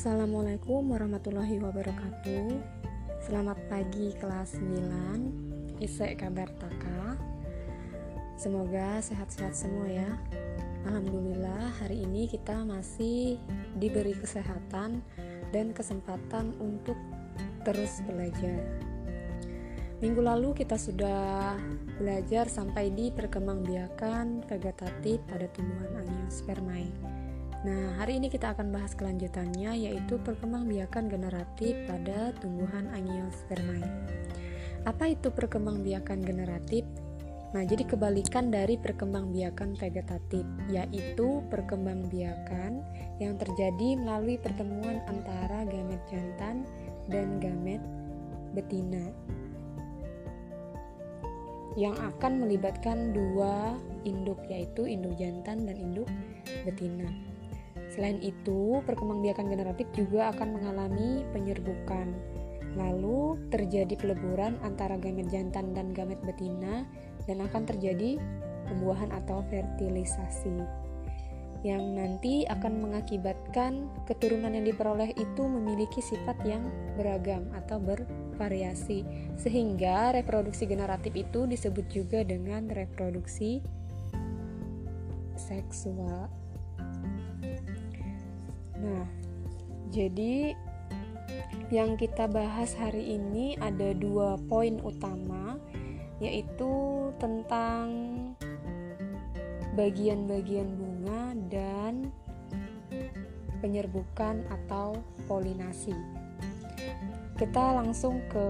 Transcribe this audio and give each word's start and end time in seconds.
Assalamualaikum 0.00 0.96
warahmatullahi 0.96 1.60
wabarakatuh. 1.60 2.48
Selamat 3.20 3.60
pagi 3.68 4.16
kelas 4.16 4.56
9 4.56 5.76
Isek 5.76 6.24
kabar 6.24 6.48
taka 6.56 7.20
Semoga 8.32 9.04
sehat-sehat 9.04 9.52
semua 9.52 9.84
ya. 9.92 10.08
Alhamdulillah 10.88 11.84
hari 11.84 12.00
ini 12.08 12.32
kita 12.32 12.64
masih 12.64 13.36
diberi 13.76 14.16
kesehatan 14.16 15.04
dan 15.52 15.76
kesempatan 15.76 16.56
untuk 16.56 16.96
terus 17.68 18.00
belajar. 18.08 18.56
Minggu 20.00 20.24
lalu 20.24 20.56
kita 20.56 20.80
sudah 20.80 21.60
belajar 22.00 22.48
sampai 22.48 22.88
di 22.88 23.12
perkembangbiakan 23.12 24.48
vegetatif 24.48 25.20
pada 25.28 25.44
tumbuhan 25.52 25.92
angiospermae 25.92 27.20
Nah, 27.60 27.92
hari 28.00 28.16
ini 28.16 28.32
kita 28.32 28.56
akan 28.56 28.72
bahas 28.72 28.96
kelanjutannya 28.96 29.76
yaitu 29.76 30.16
perkembangbiakan 30.24 31.12
generatif 31.12 31.76
pada 31.84 32.32
tumbuhan 32.40 32.88
Angiospermae. 32.88 33.84
Apa 34.88 35.12
itu 35.12 35.28
perkembangbiakan 35.28 36.24
generatif? 36.24 36.88
Nah, 37.52 37.60
jadi 37.60 37.84
kebalikan 37.84 38.48
dari 38.48 38.80
perkembangbiakan 38.80 39.76
vegetatif, 39.76 40.48
yaitu 40.72 41.44
perkembangbiakan 41.52 42.80
yang 43.20 43.36
terjadi 43.36 43.98
melalui 43.98 44.40
pertemuan 44.40 45.04
antara 45.04 45.68
gamet 45.68 46.00
jantan 46.08 46.64
dan 47.12 47.36
gamet 47.44 47.82
betina 48.56 49.12
yang 51.78 51.94
akan 52.00 52.42
melibatkan 52.42 53.14
dua 53.14 53.78
induk 54.02 54.42
yaitu 54.50 54.90
induk 54.90 55.14
jantan 55.20 55.68
dan 55.68 55.76
induk 55.76 56.08
betina. 56.66 57.06
Selain 58.00 58.16
itu, 58.24 58.80
perkembangbiakan 58.88 59.52
generatif 59.52 59.84
juga 59.92 60.32
akan 60.32 60.56
mengalami 60.56 61.20
penyerbukan. 61.36 62.08
Lalu 62.72 63.36
terjadi 63.52 63.92
peleburan 63.92 64.56
antara 64.64 64.96
gamet 64.96 65.28
jantan 65.28 65.76
dan 65.76 65.92
gamet 65.92 66.16
betina 66.24 66.88
dan 67.28 67.44
akan 67.44 67.68
terjadi 67.68 68.16
pembuahan 68.72 69.12
atau 69.12 69.44
fertilisasi 69.52 70.64
yang 71.60 71.92
nanti 71.92 72.48
akan 72.48 72.80
mengakibatkan 72.80 73.84
keturunan 74.08 74.48
yang 74.48 74.64
diperoleh 74.64 75.12
itu 75.12 75.44
memiliki 75.44 76.00
sifat 76.00 76.40
yang 76.48 76.64
beragam 76.96 77.44
atau 77.52 77.76
bervariasi 77.76 79.04
sehingga 79.36 80.16
reproduksi 80.16 80.64
generatif 80.64 81.12
itu 81.12 81.44
disebut 81.44 81.84
juga 81.92 82.24
dengan 82.24 82.64
reproduksi 82.72 83.60
seksual 85.36 86.32
Nah, 88.80 89.04
jadi 89.92 90.56
yang 91.70 91.94
kita 92.00 92.26
bahas 92.26 92.74
hari 92.74 93.14
ini 93.20 93.54
ada 93.60 93.92
dua 93.92 94.40
poin 94.48 94.80
utama, 94.80 95.60
yaitu 96.18 96.72
tentang 97.20 97.86
bagian-bagian 99.78 100.66
bunga 100.74 101.36
dan 101.52 102.10
penyerbukan 103.60 104.42
atau 104.48 104.98
polinasi. 105.28 105.94
Kita 107.36 107.76
langsung 107.76 108.20
ke 108.28 108.46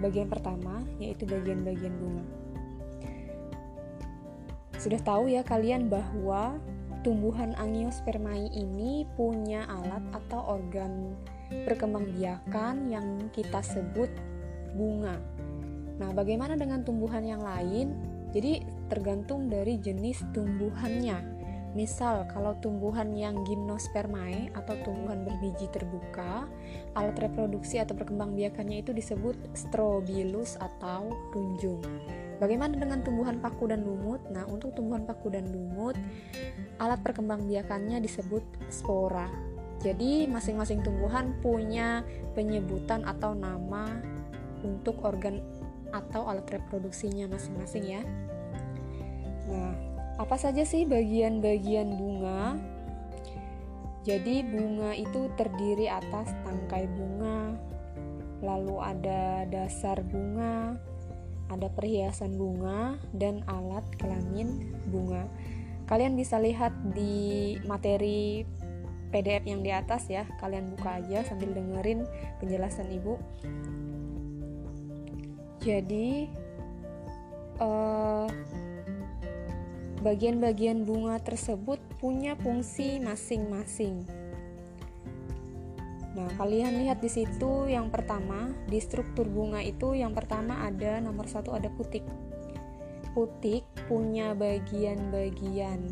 bagian 0.00 0.28
pertama, 0.28 0.84
yaitu 1.00 1.24
bagian-bagian 1.24 1.92
bunga. 1.96 2.24
Sudah 4.78 5.00
tahu 5.00 5.32
ya 5.32 5.40
kalian 5.40 5.88
bahwa 5.88 6.60
tumbuhan 7.04 7.52
angiospermae 7.60 8.48
ini 8.56 9.04
punya 9.12 9.68
alat 9.68 10.00
atau 10.16 10.56
organ 10.56 11.12
perkembangbiakan 11.68 12.88
yang 12.88 13.28
kita 13.30 13.60
sebut 13.60 14.08
bunga. 14.72 15.20
Nah, 16.00 16.10
bagaimana 16.16 16.56
dengan 16.58 16.82
tumbuhan 16.82 17.22
yang 17.22 17.44
lain? 17.44 17.94
Jadi 18.34 18.66
tergantung 18.90 19.46
dari 19.46 19.78
jenis 19.78 20.26
tumbuhannya. 20.34 21.33
Misal 21.74 22.30
kalau 22.30 22.54
tumbuhan 22.62 23.18
yang 23.18 23.42
gymnospermae 23.42 24.54
atau 24.54 24.78
tumbuhan 24.86 25.26
berbiji 25.26 25.66
terbuka, 25.74 26.46
alat 26.94 27.18
reproduksi 27.18 27.82
atau 27.82 27.98
perkembangbiakannya 27.98 28.86
itu 28.86 28.94
disebut 28.94 29.34
strobilus 29.58 30.54
atau 30.62 31.10
runjung. 31.34 31.82
Bagaimana 32.38 32.78
dengan 32.78 33.02
tumbuhan 33.02 33.42
paku 33.42 33.70
dan 33.70 33.82
lumut? 33.82 34.22
Nah, 34.30 34.46
untuk 34.46 34.74
tumbuhan 34.78 35.02
paku 35.02 35.34
dan 35.34 35.50
lumut, 35.50 35.98
alat 36.78 37.02
perkembangbiakannya 37.02 37.98
disebut 37.98 38.42
spora. 38.70 39.26
Jadi, 39.82 40.30
masing-masing 40.30 40.86
tumbuhan 40.86 41.34
punya 41.42 42.06
penyebutan 42.38 43.02
atau 43.02 43.34
nama 43.34 43.90
untuk 44.62 45.02
organ 45.02 45.42
atau 45.90 46.26
alat 46.26 46.46
reproduksinya 46.58 47.30
masing-masing 47.30 47.84
ya. 47.86 48.02
Apa 50.14 50.38
saja 50.38 50.62
sih 50.62 50.86
bagian-bagian 50.86 51.98
bunga? 51.98 52.54
Jadi, 54.04 54.44
bunga 54.44 54.92
itu 54.94 55.32
terdiri 55.34 55.88
atas 55.88 56.30
tangkai 56.44 56.86
bunga, 56.92 57.56
lalu 58.44 58.76
ada 58.78 59.48
dasar 59.48 60.04
bunga, 60.04 60.76
ada 61.48 61.72
perhiasan 61.72 62.36
bunga 62.36 63.00
dan 63.16 63.40
alat 63.48 63.82
kelamin 63.96 64.76
bunga. 64.92 65.24
Kalian 65.84 66.16
bisa 66.16 66.40
lihat 66.40 66.72
di 66.96 67.56
materi 67.68 68.44
PDF 69.12 69.44
yang 69.46 69.60
di 69.60 69.70
atas 69.70 70.08
ya. 70.08 70.24
Kalian 70.40 70.72
buka 70.74 70.98
aja 70.98 71.22
sambil 71.22 71.52
dengerin 71.52 72.08
penjelasan 72.40 72.88
Ibu. 72.88 73.14
Jadi 75.60 76.28
uh, 77.60 78.26
bagian-bagian 80.04 80.84
bunga 80.84 81.16
tersebut 81.24 81.80
punya 81.96 82.36
fungsi 82.36 83.00
masing-masing. 83.00 84.04
Nah, 86.14 86.28
kalian 86.36 86.78
lihat 86.84 87.00
di 87.00 87.08
situ 87.08 87.66
yang 87.66 87.88
pertama 87.88 88.52
di 88.68 88.78
struktur 88.78 89.26
bunga 89.26 89.64
itu 89.64 89.96
yang 89.96 90.12
pertama 90.12 90.62
ada 90.62 91.00
nomor 91.00 91.24
satu 91.26 91.56
ada 91.56 91.72
putik. 91.72 92.04
Putik 93.16 93.64
punya 93.88 94.36
bagian-bagian. 94.36 95.88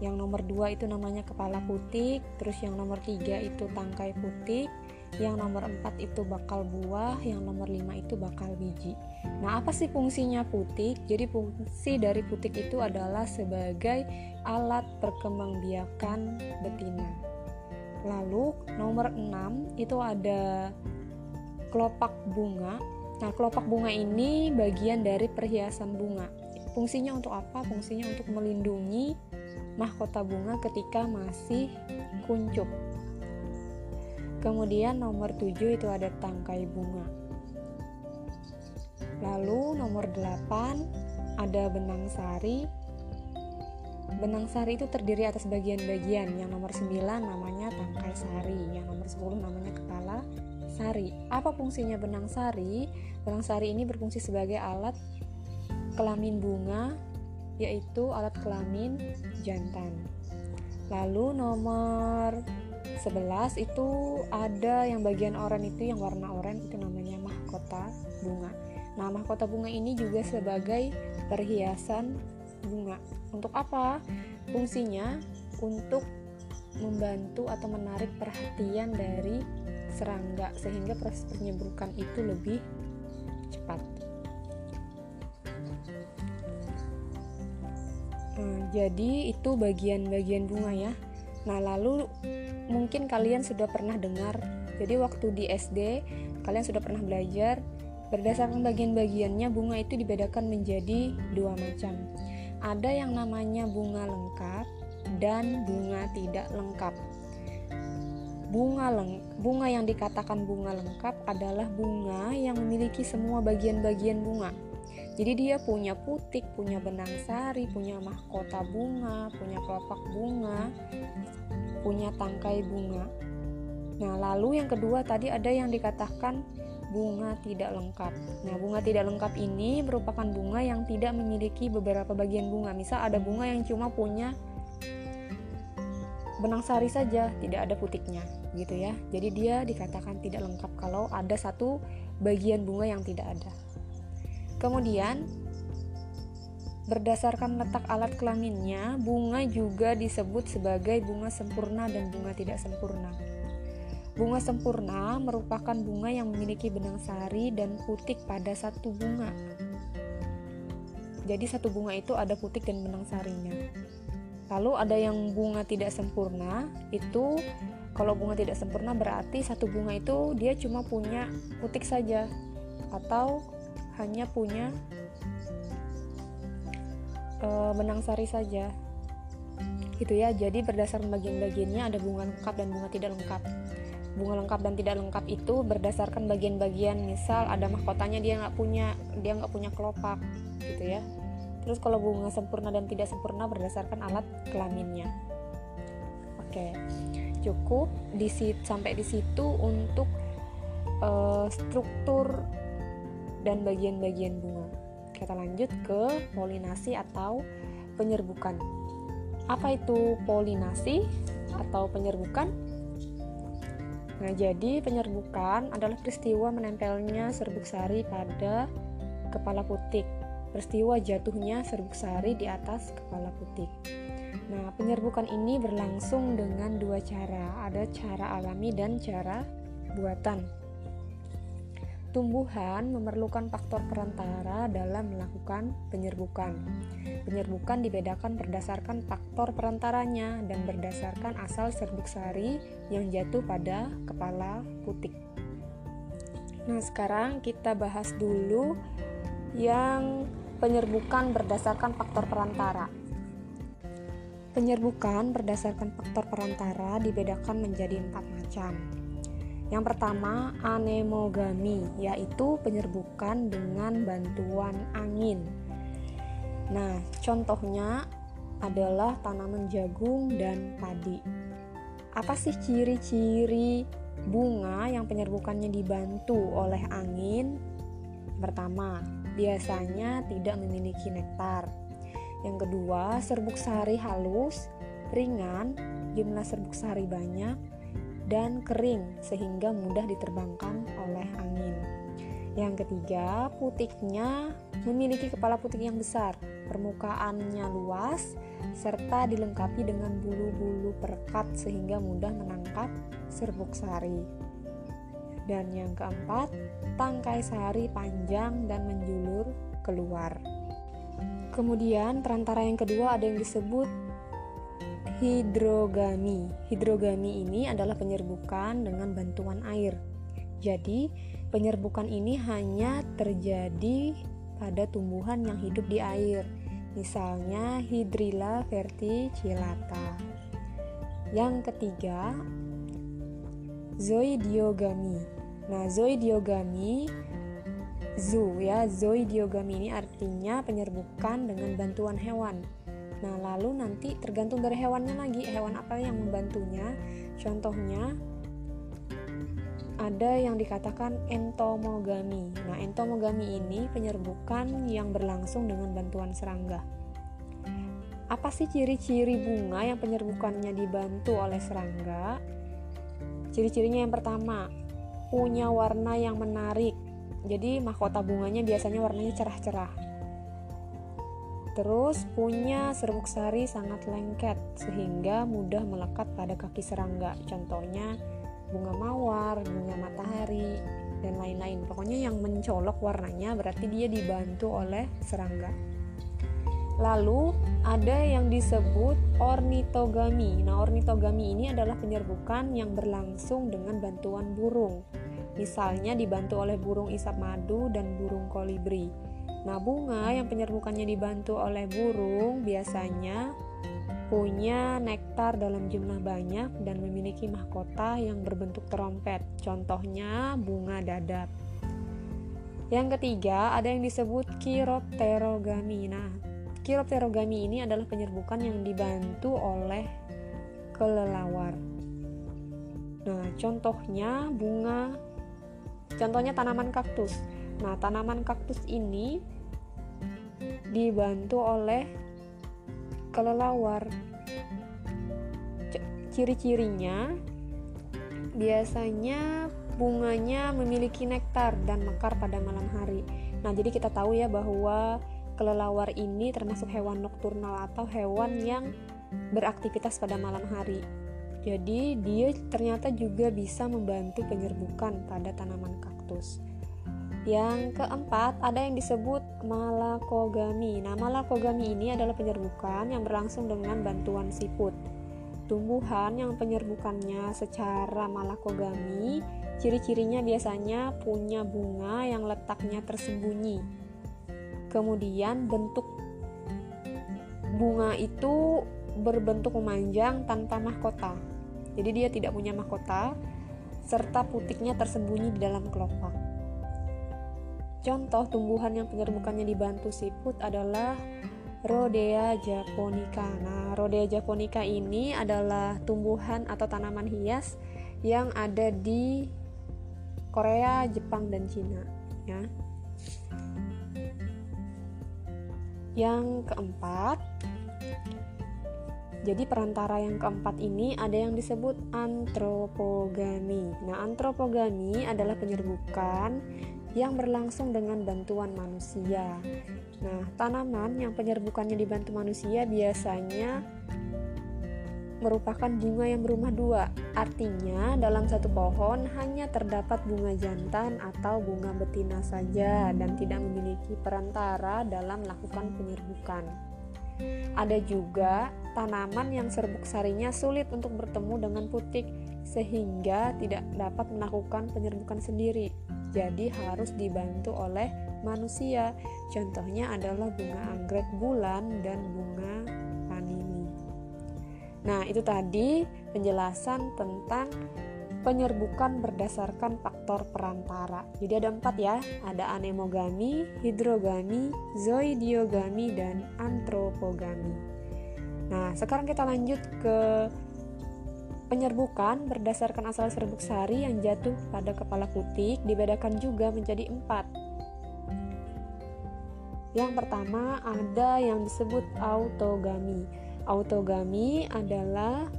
Yang 0.00 0.14
nomor 0.16 0.40
dua 0.46 0.72
itu 0.72 0.88
namanya 0.88 1.26
kepala 1.26 1.60
putik, 1.66 2.24
terus 2.40 2.56
yang 2.64 2.78
nomor 2.78 2.96
tiga 3.04 3.36
itu 3.36 3.68
tangkai 3.68 4.16
putik, 4.16 4.72
yang 5.18 5.40
nomor 5.40 5.66
empat 5.66 5.98
itu 5.98 6.22
bakal 6.22 6.62
buah, 6.62 7.18
yang 7.26 7.42
nomor 7.42 7.66
lima 7.66 7.98
itu 7.98 8.14
bakal 8.14 8.54
biji. 8.54 8.94
Nah, 9.42 9.58
apa 9.58 9.74
sih 9.74 9.90
fungsinya 9.90 10.46
putik? 10.46 11.02
Jadi 11.10 11.26
fungsi 11.26 11.98
dari 11.98 12.22
putik 12.22 12.54
itu 12.54 12.78
adalah 12.78 13.26
sebagai 13.26 14.06
alat 14.46 14.86
perkembangbiakan 15.02 16.38
betina. 16.62 17.08
Lalu 18.06 18.54
nomor 18.80 19.12
6 19.12 19.76
itu 19.76 19.96
ada 20.00 20.72
kelopak 21.74 22.12
bunga. 22.32 22.80
Nah, 23.20 23.30
kelopak 23.36 23.66
bunga 23.68 23.92
ini 23.92 24.48
bagian 24.48 25.04
dari 25.04 25.28
perhiasan 25.28 25.92
bunga. 25.98 26.30
Fungsinya 26.72 27.18
untuk 27.18 27.34
apa? 27.34 27.60
Fungsinya 27.66 28.08
untuk 28.08 28.30
melindungi 28.32 29.12
mahkota 29.76 30.24
bunga 30.24 30.56
ketika 30.64 31.04
masih 31.04 31.68
kuncup. 32.24 32.68
Kemudian 34.40 35.00
nomor 35.00 35.36
7 35.36 35.76
itu 35.76 35.86
ada 35.88 36.08
tangkai 36.20 36.64
bunga. 36.68 37.04
Lalu 39.20 39.76
nomor 39.76 40.08
8 40.16 41.40
ada 41.40 41.68
benang 41.68 42.08
sari 42.08 42.64
Benang 44.18 44.50
sari 44.50 44.74
itu 44.74 44.90
terdiri 44.90 45.22
atas 45.22 45.46
bagian-bagian. 45.46 46.34
Yang 46.34 46.50
nomor 46.50 46.74
9 46.74 46.98
namanya 46.98 47.70
tangkai 47.70 48.10
sari, 48.18 48.58
yang 48.74 48.90
nomor 48.90 49.06
10 49.06 49.38
namanya 49.38 49.70
kepala 49.70 50.26
sari. 50.74 51.14
Apa 51.30 51.54
fungsinya 51.54 51.94
benang 51.94 52.26
sari? 52.26 52.90
Benang 53.22 53.46
sari 53.46 53.70
ini 53.70 53.86
berfungsi 53.86 54.18
sebagai 54.18 54.58
alat 54.58 54.98
kelamin 55.94 56.42
bunga, 56.42 56.98
yaitu 57.62 58.10
alat 58.10 58.34
kelamin 58.42 58.98
jantan. 59.46 59.94
Lalu 60.90 61.38
nomor 61.38 62.42
11 63.00 63.56
itu 63.56 63.88
ada 64.28 64.84
yang 64.84 65.00
bagian 65.00 65.32
oranye 65.32 65.72
itu 65.72 65.88
yang 65.88 66.00
warna 66.00 66.28
oranye 66.28 66.68
itu 66.68 66.76
namanya 66.76 67.16
mahkota 67.16 67.88
bunga. 68.20 68.52
Nah, 69.00 69.08
mahkota 69.08 69.48
bunga 69.48 69.72
ini 69.72 69.96
juga 69.96 70.20
sebagai 70.20 70.92
perhiasan 71.32 72.20
bunga. 72.68 73.00
Untuk 73.32 73.48
apa? 73.56 74.04
Fungsinya 74.52 75.16
untuk 75.64 76.04
membantu 76.80 77.48
atau 77.48 77.68
menarik 77.72 78.12
perhatian 78.20 78.92
dari 78.92 79.40
serangga 79.96 80.52
sehingga 80.60 80.94
proses 81.00 81.24
penyebrukan 81.32 81.90
itu 81.96 82.20
lebih 82.20 82.58
cepat. 83.50 83.80
Nah, 88.40 88.60
jadi 88.72 89.32
itu 89.32 89.50
bagian-bagian 89.56 90.44
bunga 90.48 90.72
ya. 90.72 90.92
Nah, 91.50 91.58
lalu 91.58 92.06
mungkin 92.70 93.10
kalian 93.10 93.42
sudah 93.42 93.66
pernah 93.66 93.98
dengar, 93.98 94.38
jadi 94.78 95.02
waktu 95.02 95.34
di 95.34 95.44
SD 95.50 96.06
kalian 96.46 96.62
sudah 96.62 96.78
pernah 96.78 97.02
belajar 97.02 97.58
berdasarkan 98.14 98.62
bagian-bagiannya 98.62 99.50
bunga 99.50 99.82
itu 99.82 99.98
dibedakan 99.98 100.46
menjadi 100.46 101.10
dua 101.34 101.58
macam. 101.58 101.98
Ada 102.62 103.02
yang 103.02 103.18
namanya 103.18 103.66
bunga 103.66 104.06
lengkap 104.06 104.66
dan 105.18 105.66
bunga 105.66 106.06
tidak 106.14 106.46
lengkap. 106.54 106.94
Bunga 108.50 108.86
leng 108.94 109.22
bunga 109.38 109.66
yang 109.70 109.86
dikatakan 109.86 110.46
bunga 110.46 110.74
lengkap 110.74 111.14
adalah 111.26 111.66
bunga 111.70 112.30
yang 112.34 112.58
memiliki 112.58 113.02
semua 113.02 113.42
bagian-bagian 113.42 114.22
bunga. 114.22 114.54
Jadi 115.20 115.36
dia 115.36 115.60
punya 115.60 115.92
putik, 115.92 116.48
punya 116.56 116.80
benang 116.80 117.12
sari, 117.28 117.68
punya 117.68 118.00
mahkota 118.00 118.64
bunga, 118.72 119.28
punya 119.36 119.60
kelopak 119.60 120.00
bunga, 120.16 120.72
punya 121.84 122.08
tangkai 122.16 122.64
bunga. 122.64 123.04
Nah, 124.00 124.16
lalu 124.16 124.64
yang 124.64 124.68
kedua 124.72 125.04
tadi 125.04 125.28
ada 125.28 125.52
yang 125.52 125.68
dikatakan 125.68 126.40
bunga 126.88 127.36
tidak 127.44 127.68
lengkap. 127.68 128.12
Nah, 128.48 128.56
bunga 128.56 128.80
tidak 128.80 129.12
lengkap 129.12 129.36
ini 129.36 129.84
merupakan 129.84 130.24
bunga 130.24 130.64
yang 130.64 130.88
tidak 130.88 131.12
memiliki 131.12 131.68
beberapa 131.68 132.16
bagian 132.16 132.48
bunga. 132.48 132.72
Misal 132.72 133.04
ada 133.04 133.20
bunga 133.20 133.44
yang 133.44 133.60
cuma 133.60 133.92
punya 133.92 134.32
benang 136.40 136.64
sari 136.64 136.88
saja, 136.88 137.28
tidak 137.44 137.68
ada 137.68 137.76
putiknya, 137.76 138.24
gitu 138.56 138.72
ya. 138.72 138.96
Jadi 139.12 139.28
dia 139.36 139.68
dikatakan 139.68 140.24
tidak 140.24 140.48
lengkap 140.48 140.72
kalau 140.80 141.12
ada 141.12 141.36
satu 141.36 141.76
bagian 142.24 142.64
bunga 142.64 142.88
yang 142.96 143.04
tidak 143.04 143.28
ada. 143.36 143.52
Kemudian 144.60 145.24
berdasarkan 146.84 147.56
letak 147.56 147.86
alat 147.88 148.12
kelaminnya, 148.20 149.00
bunga 149.00 149.40
juga 149.48 149.96
disebut 149.96 150.52
sebagai 150.52 151.00
bunga 151.00 151.32
sempurna 151.32 151.88
dan 151.88 152.12
bunga 152.12 152.36
tidak 152.36 152.60
sempurna. 152.60 153.08
Bunga 154.18 154.42
sempurna 154.42 155.16
merupakan 155.16 155.72
bunga 155.72 156.12
yang 156.12 156.28
memiliki 156.28 156.68
benang 156.68 157.00
sari 157.00 157.54
dan 157.56 157.80
putik 157.88 158.20
pada 158.28 158.52
satu 158.52 158.92
bunga. 158.92 159.32
Jadi 161.24 161.46
satu 161.46 161.70
bunga 161.70 161.94
itu 161.94 162.12
ada 162.18 162.36
putik 162.36 162.66
dan 162.66 162.84
benang 162.84 163.06
sarinya. 163.08 163.54
Lalu 164.50 164.72
ada 164.76 164.98
yang 164.98 165.30
bunga 165.30 165.62
tidak 165.62 165.94
sempurna, 165.94 166.66
itu 166.90 167.38
kalau 167.94 168.18
bunga 168.18 168.34
tidak 168.34 168.58
sempurna 168.58 168.98
berarti 168.98 169.46
satu 169.46 169.70
bunga 169.70 169.94
itu 169.94 170.34
dia 170.34 170.58
cuma 170.58 170.82
punya 170.82 171.30
putik 171.62 171.86
saja 171.86 172.26
atau 172.90 173.46
hanya 174.00 174.24
punya 174.24 174.72
e, 177.44 177.48
benang 177.76 178.00
sari 178.00 178.24
saja. 178.24 178.72
Gitu 180.00 180.16
ya. 180.16 180.32
Jadi 180.32 180.64
berdasarkan 180.64 181.12
bagian-bagiannya 181.12 181.92
ada 181.92 181.98
bunga 182.00 182.24
lengkap 182.32 182.54
dan 182.56 182.66
bunga 182.72 182.88
tidak 182.88 183.10
lengkap. 183.20 183.42
Bunga 184.16 184.34
lengkap 184.42 184.60
dan 184.64 184.74
tidak 184.74 184.94
lengkap 184.96 185.24
itu 185.28 185.54
berdasarkan 185.62 186.24
bagian-bagian. 186.26 187.04
Misal 187.04 187.46
ada 187.46 187.68
mahkotanya 187.68 188.18
dia 188.18 188.40
nggak 188.40 188.56
punya, 188.56 188.96
dia 189.20 189.36
nggak 189.36 189.52
punya 189.52 189.70
kelopak, 189.70 190.18
gitu 190.64 190.98
ya 190.98 191.04
Terus 191.64 191.78
kalau 191.78 192.00
bunga 192.00 192.32
sempurna 192.32 192.72
dan 192.72 192.88
tidak 192.88 193.08
sempurna 193.08 193.44
berdasarkan 193.44 194.00
alat 194.00 194.24
kelaminnya. 194.48 195.08
Oke, 196.40 196.72
cukup 197.44 197.86
di 198.16 198.26
sampai 198.64 198.96
di 198.96 199.04
situ 199.04 199.44
untuk 199.44 200.08
uh, 201.04 201.46
struktur 201.52 202.42
dan 203.46 203.62
bagian-bagian 203.64 204.40
bunga. 204.40 204.68
Kita 205.16 205.36
lanjut 205.36 205.70
ke 205.84 206.02
polinasi 206.32 206.96
atau 206.96 207.44
penyerbukan. 208.00 208.56
Apa 209.48 209.76
itu 209.76 210.16
polinasi 210.24 211.04
atau 211.52 211.90
penyerbukan? 211.90 212.48
Nah, 214.20 214.32
jadi 214.36 214.84
penyerbukan 214.84 215.72
adalah 215.72 215.96
peristiwa 216.00 216.52
menempelnya 216.52 217.32
serbuk 217.32 217.64
sari 217.64 218.04
pada 218.04 218.68
kepala 219.32 219.64
putik 219.64 220.04
peristiwa 220.50 220.98
jatuhnya 220.98 221.62
serbuk 221.62 221.94
sari 221.94 222.34
di 222.34 222.50
atas 222.50 222.90
kepala 222.94 223.30
putih. 223.38 223.70
Nah, 224.50 224.74
penyerbukan 224.74 225.30
ini 225.30 225.62
berlangsung 225.62 226.34
dengan 226.34 226.78
dua 226.78 226.98
cara, 226.98 227.66
ada 227.66 227.86
cara 227.94 228.38
alami 228.38 228.74
dan 228.74 228.98
cara 228.98 229.46
buatan. 229.94 230.59
Tumbuhan 232.10 232.90
memerlukan 232.90 233.54
faktor 233.54 233.86
perantara 233.86 234.66
dalam 234.66 235.14
melakukan 235.14 235.70
penyerbukan. 235.94 236.58
Penyerbukan 237.22 237.86
dibedakan 237.86 238.34
berdasarkan 238.34 239.06
faktor 239.06 239.54
perantaranya 239.54 240.42
dan 240.42 240.66
berdasarkan 240.66 241.38
asal 241.38 241.70
serbuk 241.70 242.10
sari 242.10 242.58
yang 242.90 243.14
jatuh 243.14 243.46
pada 243.46 243.86
kepala 244.10 244.66
putik. 244.82 245.14
Nah, 246.66 246.82
sekarang 246.82 247.38
kita 247.46 247.78
bahas 247.78 248.10
dulu 248.18 248.74
yang 249.54 250.26
penyerbukan 250.58 251.30
berdasarkan 251.30 251.94
faktor 251.94 252.26
perantara. 252.26 252.90
Penyerbukan 254.50 255.30
berdasarkan 255.30 255.94
faktor 255.94 256.26
perantara 256.26 256.98
dibedakan 256.98 257.70
menjadi 257.70 258.02
empat 258.02 258.24
macam. 258.34 258.99
Yang 259.70 259.94
pertama, 259.94 260.50
anemogami, 260.66 261.86
yaitu 262.02 262.58
penyerbukan 262.66 263.48
dengan 263.48 264.02
bantuan 264.02 264.74
angin. 264.98 265.46
Nah, 266.74 266.98
contohnya 267.22 268.02
adalah 268.60 269.14
tanaman 269.22 269.70
jagung 269.70 270.34
dan 270.34 270.74
padi. 270.82 271.22
Apa 272.18 272.34
sih 272.34 272.54
ciri-ciri 272.58 273.86
bunga 274.26 274.90
yang 274.90 275.06
penyerbukannya 275.06 275.70
dibantu 275.70 276.36
oleh 276.36 276.82
angin? 276.90 277.56
Pertama, 278.42 278.98
biasanya 279.38 280.26
tidak 280.26 280.58
memiliki 280.58 281.14
nektar. 281.14 281.70
Yang 282.42 282.66
kedua, 282.66 283.22
serbuk 283.22 283.54
sari 283.54 283.94
halus, 284.00 284.66
ringan, 285.14 285.76
jumlah 286.18 286.42
serbuk 286.42 286.74
sari 286.74 287.04
banyak, 287.06 287.79
dan 288.30 288.62
kering 288.62 289.18
sehingga 289.18 289.74
mudah 289.74 290.06
diterbangkan 290.06 290.86
oleh 291.02 291.26
angin. 291.42 291.74
Yang 292.54 292.86
ketiga, 292.86 293.50
putiknya 293.58 294.54
memiliki 294.86 295.30
kepala 295.30 295.58
putik 295.58 295.82
yang 295.82 295.98
besar, 295.98 296.38
permukaannya 296.70 297.66
luas, 297.74 298.38
serta 298.74 299.26
dilengkapi 299.26 299.82
dengan 299.82 300.22
bulu-bulu 300.22 300.94
perekat 301.02 301.50
sehingga 301.58 301.98
mudah 301.98 302.30
menangkap 302.30 302.90
serbuk 303.30 303.74
sari. 303.74 304.22
Dan 305.50 305.74
yang 305.74 305.92
keempat, 305.98 306.50
tangkai 306.94 307.42
sari 307.42 307.90
panjang 307.90 308.70
dan 308.70 308.86
menjulur 308.86 309.50
keluar. 309.82 310.38
Kemudian 311.50 312.22
perantara 312.22 312.62
yang 312.62 312.78
kedua 312.78 313.18
ada 313.18 313.26
yang 313.26 313.38
disebut 313.38 314.09
hidrogami. 315.20 316.48
Hidrogami 316.72 317.44
ini 317.44 317.68
adalah 317.68 317.92
penyerbukan 317.94 318.88
dengan 318.88 319.12
bantuan 319.12 319.60
air. 319.68 319.94
Jadi, 320.64 321.12
penyerbukan 321.52 322.08
ini 322.08 322.40
hanya 322.40 323.04
terjadi 323.20 324.16
pada 324.56 324.88
tumbuhan 324.88 325.44
yang 325.44 325.60
hidup 325.60 325.84
di 325.92 326.00
air. 326.00 326.48
Misalnya 326.96 327.84
Hydrilla 327.84 328.64
verticillata. 328.72 330.16
Yang 331.36 331.70
ketiga, 331.70 332.34
zoidiogami. 334.00 335.20
Nah, 335.70 335.86
zoidiogami 335.86 337.06
zoo 338.20 338.60
ya, 338.60 338.84
zoidiogami 338.90 339.86
ini 339.86 339.88
artinya 339.94 340.60
penyerbukan 340.60 341.48
dengan 341.48 341.70
bantuan 341.78 342.18
hewan. 342.20 342.60
Nah, 343.20 343.36
lalu 343.36 343.76
nanti 343.76 344.16
tergantung 344.16 344.64
dari 344.64 344.76
hewannya 344.80 345.14
lagi, 345.16 345.44
hewan 345.44 345.76
apa 345.76 346.00
yang 346.00 346.16
membantunya. 346.16 346.96
Contohnya 347.36 348.16
ada 350.00 350.32
yang 350.40 350.56
dikatakan 350.56 351.20
entomogami. 351.28 352.48
Nah, 352.64 352.80
entomogami 352.80 353.60
ini 353.60 353.84
penyerbukan 353.92 354.88
yang 354.88 355.12
berlangsung 355.12 355.68
dengan 355.68 355.92
bantuan 355.92 356.32
serangga. 356.32 356.80
Apa 358.32 358.48
sih 358.48 358.70
ciri-ciri 358.70 359.36
bunga 359.36 359.84
yang 359.84 359.98
penyerbukannya 360.00 360.72
dibantu 360.72 361.36
oleh 361.36 361.60
serangga? 361.60 362.40
Ciri-cirinya 363.52 364.06
yang 364.06 364.14
pertama, 364.14 364.70
punya 365.28 365.68
warna 365.68 366.16
yang 366.16 366.40
menarik. 366.40 366.96
Jadi 367.44 367.82
mahkota 367.84 368.24
bunganya 368.24 368.64
biasanya 368.64 369.04
warnanya 369.04 369.34
cerah-cerah. 369.36 370.09
Terus 371.78 372.26
punya 372.34 372.90
serbuk 372.90 373.30
sari 373.30 373.64
sangat 373.64 374.02
lengket 374.10 374.58
sehingga 374.74 375.46
mudah 375.46 375.86
melekat 375.86 376.26
pada 376.34 376.58
kaki 376.58 376.82
serangga. 376.82 377.38
Contohnya 377.46 378.18
bunga 378.70 378.94
mawar, 378.98 379.56
bunga 379.62 379.96
matahari, 379.98 380.82
dan 381.20 381.36
lain-lain. 381.36 381.84
Pokoknya 381.86 382.28
yang 382.28 382.40
mencolok 382.40 382.98
warnanya 382.98 383.54
berarti 383.54 383.86
dia 383.86 384.08
dibantu 384.08 384.72
oleh 384.82 385.06
serangga. 385.22 385.70
Lalu 387.00 387.56
ada 387.80 388.18
yang 388.20 388.52
disebut 388.52 389.16
ornitogami. 389.40 390.60
Nah, 390.60 390.84
ornitogami 390.84 391.56
ini 391.56 391.72
adalah 391.72 391.96
penyerbukan 391.96 392.76
yang 392.76 392.92
berlangsung 392.92 393.72
dengan 393.72 394.04
bantuan 394.04 394.52
burung. 394.52 395.00
Misalnya 395.58 396.14
dibantu 396.14 396.62
oleh 396.62 396.76
burung 396.78 397.10
isap 397.10 397.38
madu 397.38 397.90
dan 397.90 398.18
burung 398.18 398.46
kolibri. 398.50 399.10
Nah, 399.66 399.76
bunga 399.82 400.30
yang 400.32 400.46
penyerbukannya 400.46 401.04
dibantu 401.04 401.60
oleh 401.60 401.84
burung 401.90 402.64
biasanya 402.64 403.52
punya 404.30 405.02
nektar 405.02 405.58
dalam 405.58 405.90
jumlah 405.90 406.22
banyak 406.22 406.70
dan 406.86 406.96
memiliki 407.02 407.50
mahkota 407.50 408.16
yang 408.16 408.46
berbentuk 408.46 408.86
trompet. 408.86 409.42
Contohnya 409.60 410.54
bunga 410.54 411.02
dadap. 411.02 411.50
Yang 412.90 413.18
ketiga, 413.18 413.74
ada 413.74 413.90
yang 413.90 414.02
disebut 414.02 414.58
kiropterogami. 414.62 416.10
Nah, 416.10 416.50
Kiropterogami 416.80 417.68
ini 417.68 417.84
adalah 417.84 418.08
penyerbukan 418.08 418.56
yang 418.56 418.80
dibantu 418.80 419.52
oleh 419.52 420.08
kelelawar. 420.96 421.76
Nah, 423.20 423.46
contohnya 423.60 424.48
bunga, 424.48 425.12
contohnya 426.16 426.56
tanaman 426.56 426.90
kaktus. 426.90 427.38
Nah, 427.80 427.96
tanaman 427.96 428.44
kaktus 428.44 428.80
ini 428.86 429.40
dibantu 430.90 431.62
oleh 431.62 432.04
kelelawar. 433.30 434.04
Ciri-cirinya 436.30 437.34
biasanya 438.54 439.70
bunganya 440.00 440.72
memiliki 440.72 441.28
nektar 441.28 441.76
dan 441.84 442.04
mekar 442.06 442.36
pada 442.40 442.56
malam 442.58 442.86
hari. 442.96 443.20
Nah, 443.60 443.76
jadi 443.76 443.92
kita 443.92 444.08
tahu 444.08 444.32
ya 444.36 444.48
bahwa 444.48 445.20
kelelawar 445.60 446.08
ini 446.16 446.48
termasuk 446.56 446.88
hewan 446.88 447.20
nokturnal 447.20 447.84
atau 447.92 448.08
hewan 448.08 448.64
yang 448.64 448.96
beraktivitas 449.52 450.16
pada 450.16 450.40
malam 450.40 450.64
hari. 450.72 451.04
Jadi, 451.60 452.16
dia 452.20 452.52
ternyata 452.72 453.12
juga 453.12 453.52
bisa 453.52 453.84
membantu 453.84 454.44
penyerbukan 454.48 455.28
pada 455.28 455.52
tanaman 455.52 456.00
kaktus. 456.00 456.64
Yang 457.44 458.00
keempat, 458.00 458.60
ada 458.60 458.80
yang 458.80 458.96
disebut 458.96 459.40
malakogami. 459.64 461.00
Nah, 461.04 461.16
malakogami 461.16 461.92
ini 461.92 462.12
adalah 462.12 462.32
penyerbukan 462.36 463.12
yang 463.12 463.24
berlangsung 463.24 463.68
dengan 463.68 464.00
bantuan 464.00 464.48
siput. 464.48 464.92
Tumbuhan 465.68 466.36
yang 466.36 466.58
penyerbukannya 466.58 467.54
secara 467.54 468.26
malakogami, 468.26 469.44
ciri-cirinya 469.78 470.42
biasanya 470.42 471.14
punya 471.22 471.62
bunga 471.62 472.26
yang 472.26 472.42
letaknya 472.44 473.00
tersembunyi 473.06 474.00
kemudian 474.90 475.70
bentuk 475.70 476.04
bunga 477.78 478.12
itu 478.18 478.84
berbentuk 479.22 479.72
memanjang 479.78 480.44
tanpa 480.44 480.82
mahkota 480.82 481.38
jadi 481.94 482.10
dia 482.10 482.28
tidak 482.28 482.52
punya 482.54 482.74
mahkota 482.74 483.34
serta 484.06 484.46
putiknya 484.46 484.98
tersembunyi 484.98 485.54
di 485.54 485.58
dalam 485.62 485.86
kelopak 485.88 486.34
contoh 488.00 488.44
tumbuhan 488.48 488.96
yang 488.96 489.06
penyerbukannya 489.06 489.64
dibantu 489.64 490.08
siput 490.08 490.56
adalah 490.64 491.16
Rhodea 491.80 492.60
japonica. 492.60 493.48
Nah, 493.64 493.96
Rhodea 493.96 494.28
japonica 494.28 494.84
ini 494.84 495.32
adalah 495.32 495.96
tumbuhan 496.04 496.68
atau 496.68 496.84
tanaman 496.84 497.24
hias 497.24 497.80
yang 498.20 498.52
ada 498.52 498.92
di 498.92 499.48
Korea, 500.52 501.08
Jepang, 501.08 501.48
dan 501.48 501.64
Cina. 501.72 502.04
Ya. 502.44 502.60
Yang 506.28 506.68
keempat, 506.68 507.39
jadi 509.40 509.64
perantara 509.64 510.20
yang 510.20 510.36
keempat 510.36 510.76
ini 510.84 511.16
ada 511.16 511.32
yang 511.32 511.56
disebut 511.56 511.96
antropogami. 512.12 513.88
Nah, 514.04 514.20
antropogami 514.20 515.24
adalah 515.24 515.56
penyerbukan 515.56 516.60
yang 517.16 517.34
berlangsung 517.40 517.90
dengan 517.90 518.22
bantuan 518.22 518.76
manusia. 518.76 519.56
Nah, 520.20 520.40
tanaman 520.60 521.16
yang 521.18 521.32
penyerbukannya 521.32 521.96
dibantu 521.96 522.36
manusia 522.36 522.84
biasanya 522.84 523.80
merupakan 525.40 525.88
bunga 525.88 526.28
yang 526.28 526.44
berumah 526.44 526.68
dua. 526.68 527.02
Artinya, 527.32 528.20
dalam 528.20 528.44
satu 528.44 528.68
pohon 528.68 529.24
hanya 529.40 529.72
terdapat 529.72 530.20
bunga 530.28 530.52
jantan 530.52 531.16
atau 531.16 531.64
bunga 531.64 531.96
betina 531.96 532.44
saja 532.44 533.16
dan 533.16 533.40
tidak 533.40 533.64
memiliki 533.64 534.12
perantara 534.20 535.00
dalam 535.08 535.40
melakukan 535.40 535.96
penyerbukan. 535.96 536.89
Ada 537.78 538.02
juga 538.04 538.74
tanaman 538.92 539.54
yang 539.54 539.70
serbuk 539.70 540.02
sarinya 540.02 540.50
sulit 540.50 540.90
untuk 540.90 541.14
bertemu 541.14 541.70
dengan 541.70 541.84
putik 541.86 542.26
sehingga 542.66 543.54
tidak 543.56 543.86
dapat 543.94 544.26
melakukan 544.34 544.90
penyerbukan 544.90 545.38
sendiri. 545.38 545.94
Jadi 546.30 546.70
harus 546.86 547.14
dibantu 547.14 547.74
oleh 547.74 548.10
manusia. 548.46 549.14
Contohnya 549.50 550.14
adalah 550.14 550.50
bunga 550.54 550.82
anggrek 550.94 551.26
bulan 551.38 552.02
dan 552.02 552.18
bunga 552.34 553.00
Nah, 555.00 555.24
itu 555.24 555.40
tadi 555.40 556.04
penjelasan 556.36 557.16
tentang 557.16 557.72
penyerbukan 558.40 559.20
berdasarkan 559.20 560.00
faktor 560.00 560.48
perantara. 560.48 561.24
Jadi 561.38 561.52
ada 561.60 561.68
empat 561.72 561.94
ya, 562.00 562.16
ada 562.44 562.72
anemogami, 562.76 563.68
hidrogami, 563.84 564.72
zoidiogami, 565.04 566.16
dan 566.16 566.48
antropogami. 566.56 567.76
Nah, 568.70 568.94
sekarang 568.94 569.26
kita 569.26 569.42
lanjut 569.44 569.82
ke 570.00 570.18
penyerbukan 571.70 572.50
berdasarkan 572.50 573.14
asal 573.14 573.30
serbuk 573.30 573.62
sari 573.62 574.02
yang 574.02 574.18
jatuh 574.18 574.54
pada 574.74 574.90
kepala 574.90 575.30
putik 575.30 575.78
dibedakan 575.86 576.38
juga 576.42 576.74
menjadi 576.74 577.06
empat. 577.06 577.46
Yang 579.94 580.22
pertama 580.22 580.78
ada 580.86 581.38
yang 581.42 581.66
disebut 581.66 582.02
autogami. 582.22 583.26
Autogami 583.66 584.70
adalah 584.70 585.50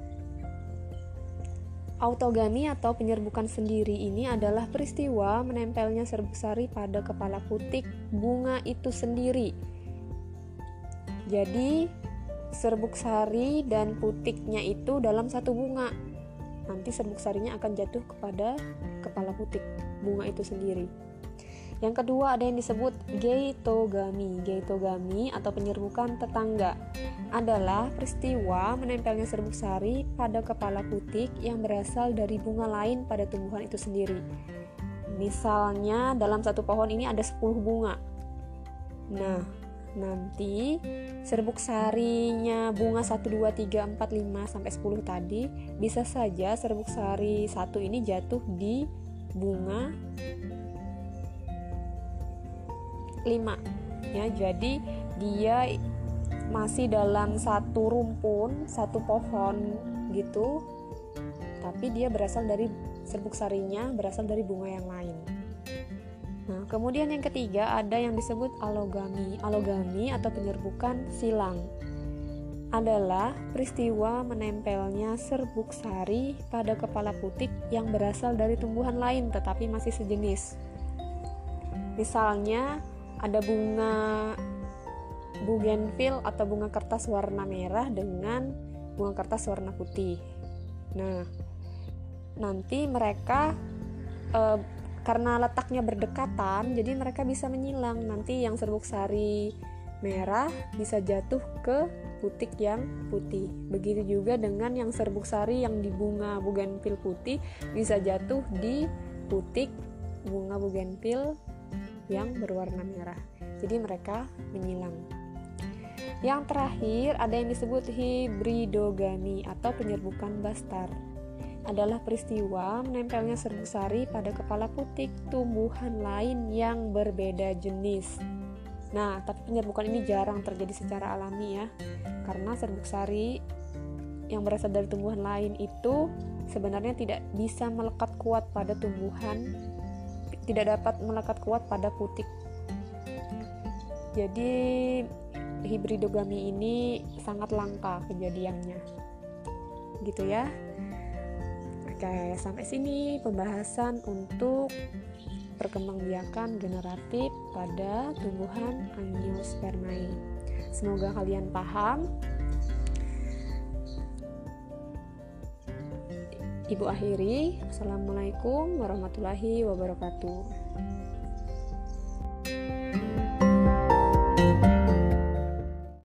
Autogami 2.02 2.66
atau 2.66 2.98
penyerbukan 2.98 3.46
sendiri 3.46 3.94
ini 3.94 4.26
adalah 4.26 4.66
peristiwa 4.66 5.46
menempelnya 5.46 6.02
serbuk 6.02 6.34
sari 6.34 6.66
pada 6.66 7.06
kepala 7.06 7.38
putik 7.46 7.86
bunga 8.10 8.58
itu 8.66 8.90
sendiri. 8.90 9.54
Jadi, 11.30 11.86
serbuk 12.50 12.98
sari 12.98 13.62
dan 13.70 14.02
putiknya 14.02 14.66
itu 14.66 14.98
dalam 14.98 15.30
satu 15.30 15.54
bunga. 15.54 15.94
Nanti 16.66 16.90
serbuk 16.90 17.22
sarinya 17.22 17.54
akan 17.62 17.72
jatuh 17.78 18.02
kepada 18.10 18.58
kepala 19.06 19.38
putik 19.38 19.62
bunga 20.02 20.26
itu 20.26 20.42
sendiri. 20.42 21.11
Yang 21.82 22.06
kedua 22.06 22.38
ada 22.38 22.46
yang 22.46 22.62
disebut 22.62 22.94
geitogami. 23.18 24.38
Geitogami 24.46 25.34
atau 25.34 25.50
penyerbukan 25.50 26.22
tetangga 26.22 26.78
adalah 27.34 27.90
peristiwa 27.98 28.78
menempelnya 28.78 29.26
serbuk 29.26 29.58
sari 29.58 30.06
pada 30.14 30.46
kepala 30.46 30.86
putik 30.86 31.34
yang 31.42 31.66
berasal 31.66 32.14
dari 32.14 32.38
bunga 32.38 32.70
lain 32.70 33.10
pada 33.10 33.26
tumbuhan 33.26 33.66
itu 33.66 33.82
sendiri. 33.82 34.22
Misalnya 35.18 36.14
dalam 36.14 36.46
satu 36.46 36.62
pohon 36.62 36.94
ini 36.94 37.10
ada 37.10 37.26
10 37.26 37.42
bunga. 37.58 37.98
Nah, 39.12 39.42
nanti 39.98 40.80
serbuk 41.26 41.58
sarinya 41.58 42.70
bunga 42.72 43.04
1 43.04 43.26
2 43.26 43.68
3 43.68 43.98
4 43.98 44.00
5 44.00 44.54
sampai 44.54 44.72
10 44.72 45.02
tadi 45.04 45.42
bisa 45.82 46.08
saja 46.08 46.56
serbuk 46.56 46.88
sari 46.88 47.50
satu 47.52 47.82
ini 47.84 48.00
jatuh 48.00 48.40
di 48.56 48.88
bunga 49.36 49.92
5 53.24 53.82
ya 54.12 54.26
jadi 54.34 54.74
dia 55.22 55.58
masih 56.52 56.92
dalam 56.92 57.40
satu 57.40 57.88
rumpun 57.88 58.68
satu 58.68 59.00
pohon 59.08 59.80
gitu. 60.12 60.60
Tapi 61.62 61.94
dia 61.94 62.12
berasal 62.12 62.46
dari 62.46 62.68
serbuk 63.08 63.34
sarinya 63.34 63.90
berasal 63.96 64.28
dari 64.28 64.44
bunga 64.44 64.70
yang 64.70 64.88
lain. 64.88 65.18
Nah 66.52 66.68
kemudian 66.68 67.08
yang 67.08 67.24
ketiga 67.24 67.80
ada 67.80 67.96
yang 67.96 68.14
disebut 68.14 68.52
alogami. 68.60 69.40
Alogami 69.40 70.12
atau 70.12 70.28
penyerbukan 70.30 71.08
silang 71.08 71.58
adalah 72.72 73.36
peristiwa 73.52 74.24
menempelnya 74.24 75.20
serbuk 75.20 75.76
sari 75.76 76.40
pada 76.48 76.72
kepala 76.80 77.12
putik 77.20 77.52
yang 77.68 77.92
berasal 77.92 78.32
dari 78.36 78.56
tumbuhan 78.56 78.96
lain 78.96 79.28
tetapi 79.28 79.68
masih 79.68 79.92
sejenis. 79.92 80.56
Misalnya, 82.00 82.80
ada 83.22 83.40
bunga 83.40 83.94
bougainville 85.46 86.22
atau 86.26 86.46
bunga 86.46 86.70
kertas 86.70 87.06
warna 87.10 87.46
merah 87.46 87.90
dengan 87.90 88.50
bunga 88.98 89.14
kertas 89.18 89.50
warna 89.50 89.74
putih. 89.74 90.18
Nah, 90.98 91.26
nanti 92.38 92.86
mereka 92.86 93.54
e, 94.34 94.42
karena 95.02 95.42
letaknya 95.42 95.82
berdekatan, 95.82 96.78
jadi 96.78 96.92
mereka 96.94 97.26
bisa 97.26 97.50
menyilang. 97.50 98.06
Nanti 98.06 98.46
yang 98.46 98.58
serbuk 98.58 98.86
sari 98.86 99.54
merah 100.02 100.50
bisa 100.78 100.98
jatuh 101.02 101.42
ke 101.62 101.90
putik 102.22 102.54
yang 102.62 102.86
putih. 103.10 103.50
Begitu 103.70 104.06
juga 104.06 104.38
dengan 104.38 104.74
yang 104.78 104.94
serbuk 104.94 105.26
sari 105.26 105.66
yang 105.66 105.82
di 105.82 105.90
bunga 105.90 106.38
bugenpil 106.42 106.98
putih 107.02 107.42
bisa 107.74 107.98
jatuh 107.98 108.46
di 108.62 108.86
putik 109.30 109.74
bunga 110.26 110.62
bugenpil 110.62 111.34
yang 112.12 112.36
berwarna 112.36 112.84
merah. 112.84 113.18
Jadi 113.64 113.80
mereka 113.80 114.28
menyilang. 114.52 114.94
Yang 116.20 116.42
terakhir 116.52 117.10
ada 117.18 117.34
yang 117.40 117.50
disebut 117.50 117.88
hibridogami 117.88 119.48
atau 119.48 119.72
penyerbukan 119.72 120.44
bastar. 120.44 120.92
Adalah 121.66 122.02
peristiwa 122.02 122.82
menempelnya 122.84 123.38
serbuk 123.38 123.70
sari 123.70 124.10
pada 124.10 124.34
kepala 124.34 124.68
putik 124.68 125.14
tumbuhan 125.32 126.02
lain 126.04 126.52
yang 126.52 126.92
berbeda 126.92 127.54
jenis. 127.62 128.18
Nah, 128.92 129.24
tapi 129.24 129.48
penyerbukan 129.48 129.88
ini 129.88 130.04
jarang 130.04 130.44
terjadi 130.44 130.74
secara 130.74 131.16
alami 131.16 131.62
ya. 131.62 131.66
Karena 132.28 132.58
serbuk 132.58 132.84
sari 132.84 133.40
yang 134.28 134.42
berasal 134.42 134.74
dari 134.74 134.90
tumbuhan 134.90 135.22
lain 135.22 135.54
itu 135.62 136.10
sebenarnya 136.50 136.98
tidak 136.98 137.22
bisa 137.36 137.68
melekat 137.72 138.10
kuat 138.20 138.48
pada 138.52 138.76
tumbuhan 138.76 139.71
tidak 140.46 140.78
dapat 140.78 140.98
melekat 141.04 141.38
kuat 141.44 141.66
pada 141.70 141.94
putik. 141.96 142.26
Jadi 144.12 144.52
hibridogami 145.64 146.52
ini 146.52 147.06
sangat 147.22 147.54
langka 147.54 148.04
kejadiannya. 148.10 148.80
Gitu 150.04 150.24
ya. 150.28 150.50
Oke, 151.88 152.34
sampai 152.36 152.66
sini 152.66 153.22
pembahasan 153.22 154.02
untuk 154.10 154.74
perkembangbiakan 155.62 156.58
generatif 156.58 157.30
pada 157.54 158.10
tumbuhan 158.18 158.90
angiospermae. 158.98 160.10
Semoga 160.74 161.14
kalian 161.14 161.54
paham. 161.54 162.10
Ibu 166.72 166.88
akhiri, 166.88 167.60
Assalamualaikum 167.68 168.80
warahmatullahi 168.80 169.68
wabarakatuh. 169.68 170.61